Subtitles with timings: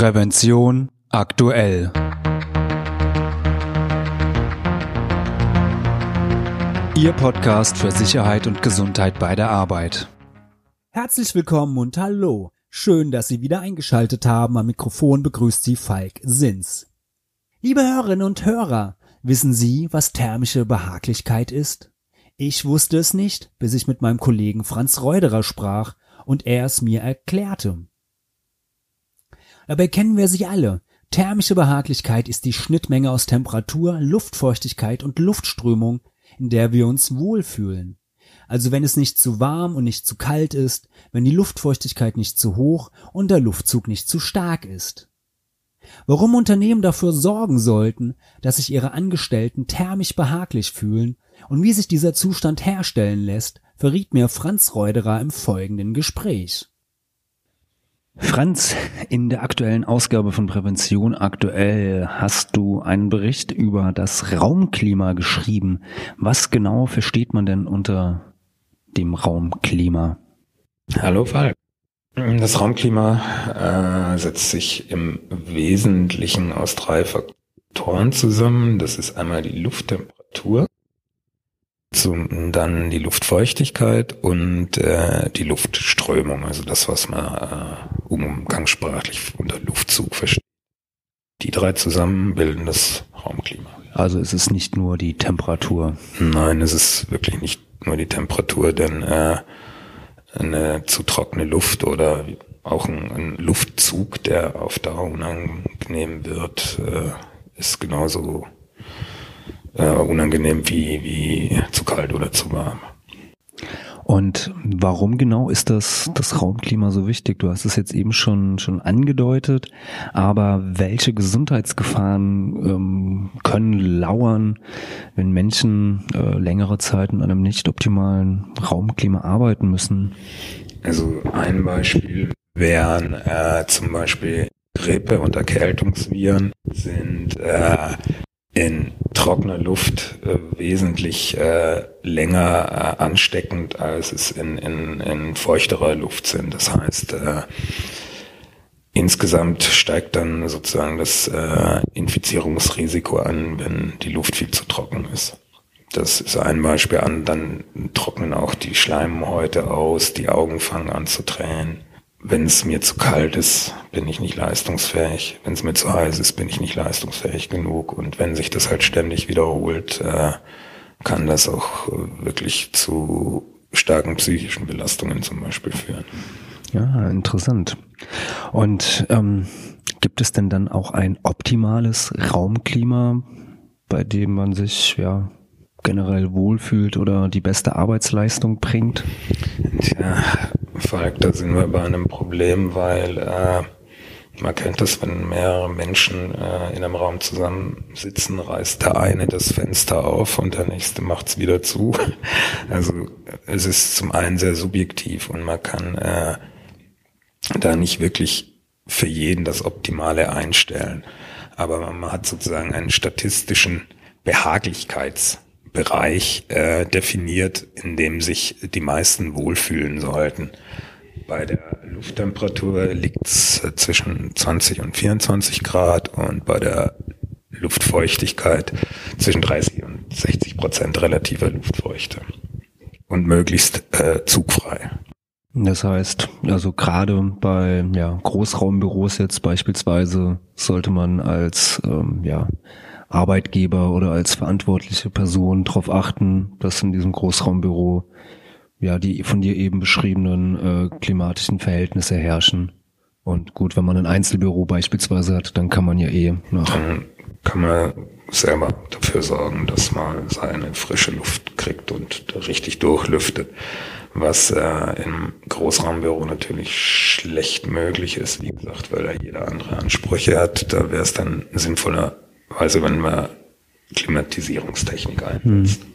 [0.00, 1.92] Prävention aktuell.
[6.96, 10.08] Ihr Podcast für Sicherheit und Gesundheit bei der Arbeit.
[10.88, 12.50] Herzlich willkommen und hallo.
[12.70, 14.56] Schön, dass Sie wieder eingeschaltet haben.
[14.56, 16.86] Am Mikrofon begrüßt Sie Falk Sins.
[17.60, 21.92] Liebe Hörerinnen und Hörer, wissen Sie, was thermische Behaglichkeit ist?
[22.38, 25.94] Ich wusste es nicht, bis ich mit meinem Kollegen Franz Reuderer sprach
[26.24, 27.84] und er es mir erklärte.
[29.70, 30.82] Dabei kennen wir sie alle.
[31.12, 36.00] Thermische Behaglichkeit ist die Schnittmenge aus Temperatur, Luftfeuchtigkeit und Luftströmung,
[36.40, 37.96] in der wir uns wohlfühlen.
[38.48, 42.36] Also wenn es nicht zu warm und nicht zu kalt ist, wenn die Luftfeuchtigkeit nicht
[42.36, 45.08] zu hoch und der Luftzug nicht zu stark ist.
[46.04, 51.16] Warum Unternehmen dafür sorgen sollten, dass sich ihre Angestellten thermisch behaglich fühlen
[51.48, 56.70] und wie sich dieser Zustand herstellen lässt, verriet mir Franz Reuderer im folgenden Gespräch.
[58.20, 58.76] Franz,
[59.08, 65.80] in der aktuellen Ausgabe von Prävention aktuell hast du einen Bericht über das Raumklima geschrieben.
[66.16, 68.34] Was genau versteht man denn unter
[68.86, 70.18] dem Raumklima?
[71.00, 71.56] Hallo Falk.
[72.14, 78.78] Das Raumklima äh, setzt sich im Wesentlichen aus drei Faktoren zusammen.
[78.78, 80.66] Das ist einmal die Lufttemperatur,
[82.00, 89.58] zum, dann die Luftfeuchtigkeit und äh, die Luftströmung, also das, was man äh, umgangssprachlich unter
[89.60, 90.42] Luftzug versteht.
[91.42, 93.70] Die drei zusammen bilden das Raumklima.
[93.92, 95.96] Also es ist nicht nur die Temperatur.
[96.18, 99.38] Nein, es ist wirklich nicht nur die Temperatur, denn äh,
[100.32, 102.24] eine zu trockene Luft oder
[102.62, 107.10] auch ein, ein Luftzug, der auf Dauer unangenehm wird, äh,
[107.58, 108.46] ist genauso
[109.74, 112.80] äh, unangenehm wie, wie zu kalt oder zu warm.
[114.10, 117.38] Und warum genau ist das, das Raumklima so wichtig?
[117.38, 119.70] Du hast es jetzt eben schon, schon angedeutet,
[120.12, 124.58] aber welche Gesundheitsgefahren ähm, können lauern,
[125.14, 130.16] wenn Menschen äh, längere Zeit in einem nicht optimalen Raumklima arbeiten müssen?
[130.82, 137.90] Also ein Beispiel wären äh, zum Beispiel Grippe und Erkältungsviren sind äh,
[138.54, 145.94] in trockener Luft äh, wesentlich äh, länger äh, ansteckend, als es in, in, in feuchterer
[145.94, 146.54] Luft sind.
[146.54, 147.42] Das heißt, äh,
[148.94, 155.36] insgesamt steigt dann sozusagen das äh, Infizierungsrisiko an, wenn die Luft viel zu trocken ist.
[155.92, 161.06] Das ist ein Beispiel an, dann trocknen auch die Schleimhäute aus, die Augen fangen an
[161.06, 161.82] zu tränen
[162.22, 165.40] wenn es mir zu kalt ist, bin ich nicht leistungsfähig.
[165.44, 167.92] Wenn es mir zu heiß ist, bin ich nicht leistungsfähig genug.
[167.92, 170.32] Und wenn sich das halt ständig wiederholt, äh,
[171.02, 173.42] kann das auch äh, wirklich zu
[173.72, 176.04] starken psychischen Belastungen zum Beispiel führen.
[176.72, 177.76] Ja, interessant.
[178.52, 179.46] Und ähm,
[180.00, 183.22] gibt es denn dann auch ein optimales Raumklima,
[183.88, 185.30] bei dem man sich ja
[185.82, 189.04] generell wohlfühlt oder die beste Arbeitsleistung bringt?
[189.80, 190.22] Tja,
[190.76, 193.62] Falk, da sind wir bei einem Problem, weil äh,
[194.40, 199.52] man kennt das, wenn mehrere Menschen äh, in einem Raum zusammensitzen, reißt der eine das
[199.52, 201.92] Fenster auf und der nächste macht's wieder zu.
[202.70, 202.92] Also
[203.46, 206.36] es ist zum einen sehr subjektiv und man kann äh,
[207.58, 211.04] da nicht wirklich für jeden das Optimale einstellen.
[211.56, 213.86] Aber man hat sozusagen einen statistischen
[215.72, 220.50] Behaglichkeitsbereich äh, definiert, in dem sich die meisten wohlfühlen sollten.
[221.26, 226.96] Bei der Lufttemperatur liegt es zwischen 20 und 24 Grad und bei der
[227.50, 228.72] Luftfeuchtigkeit
[229.18, 232.20] zwischen 30 und 60 Prozent relativer Luftfeuchte
[233.06, 234.90] und möglichst äh, zugfrei.
[235.52, 242.48] Das heißt, also gerade bei ja, Großraumbüros jetzt beispielsweise sollte man als ähm, ja,
[243.10, 248.04] Arbeitgeber oder als verantwortliche Person darauf achten, dass in diesem Großraumbüro
[248.78, 252.72] ja, die von dir eben beschriebenen äh, klimatischen Verhältnisse herrschen.
[253.22, 256.70] Und gut, wenn man ein Einzelbüro beispielsweise hat, dann kann man ja eh nach.
[256.70, 257.04] Dann
[257.44, 257.92] kann man
[258.30, 263.50] selber dafür sorgen, dass man seine frische Luft kriegt und richtig durchlüftet.
[264.14, 270.38] Was äh, im Großraumbüro natürlich schlecht möglich ist, wie gesagt, weil da jeder andere Ansprüche
[270.38, 270.72] hat.
[270.72, 271.44] Da wäre es dann
[272.50, 273.28] sinnvollerweise, wenn man
[273.94, 275.82] Klimatisierungstechnik einsetzt.
[275.82, 275.90] Hm.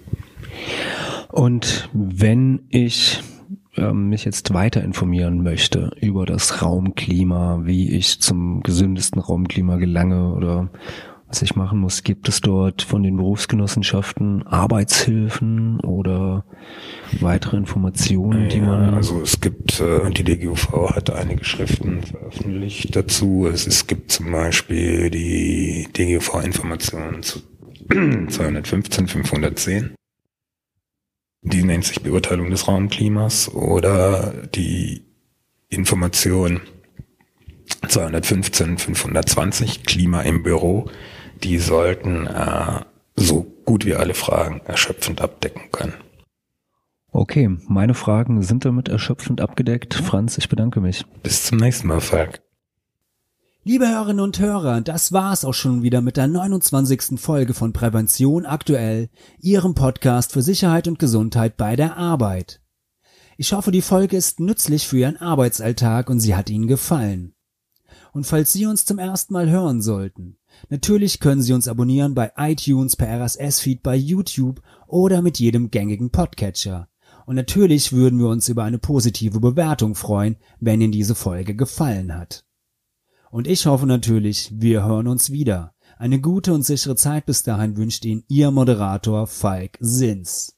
[1.30, 3.22] Und wenn ich
[3.78, 10.34] ähm, mich jetzt weiter informieren möchte über das Raumklima, wie ich zum gesündesten Raumklima gelange
[10.34, 10.70] oder
[11.28, 12.04] was ich machen muss.
[12.04, 16.46] Gibt es dort von den Berufsgenossenschaften Arbeitshilfen oder
[17.20, 18.94] weitere Informationen, die man.
[18.94, 23.50] also es gibt, äh, die DGUV hat einige Schriften veröffentlicht dazu.
[23.52, 27.42] Es, es gibt zum Beispiel die DGUV-Informationen zu
[28.30, 29.96] 215, 510.
[31.44, 35.06] Die nennt sich Beurteilung des Raumklimas oder die
[35.70, 36.62] Information
[37.88, 40.90] 215, 520 Klima im Büro.
[41.44, 42.82] Die sollten äh,
[43.16, 45.94] so gut wie alle Fragen erschöpfend abdecken können.
[47.12, 49.94] Okay, meine Fragen sind damit erschöpfend abgedeckt.
[49.94, 51.06] Franz, ich bedanke mich.
[51.24, 52.42] Bis zum nächsten Mal, Falk.
[53.68, 57.20] Liebe Hörerinnen und Hörer, das war's auch schon wieder mit der 29.
[57.20, 59.10] Folge von Prävention aktuell,
[59.40, 62.62] Ihrem Podcast für Sicherheit und Gesundheit bei der Arbeit.
[63.38, 67.34] Ich hoffe, die Folge ist nützlich für Ihren Arbeitsalltag und sie hat Ihnen gefallen.
[68.14, 70.38] Und falls Sie uns zum ersten Mal hören sollten,
[70.70, 76.12] natürlich können Sie uns abonnieren bei iTunes, per RSS-Feed, bei YouTube oder mit jedem gängigen
[76.12, 76.88] Podcatcher.
[77.26, 82.16] Und natürlich würden wir uns über eine positive Bewertung freuen, wenn Ihnen diese Folge gefallen
[82.16, 82.46] hat.
[83.36, 85.74] Und ich hoffe natürlich, wir hören uns wieder.
[85.98, 90.55] Eine gute und sichere Zeit bis dahin wünscht Ihnen Ihr Moderator Falk Sins.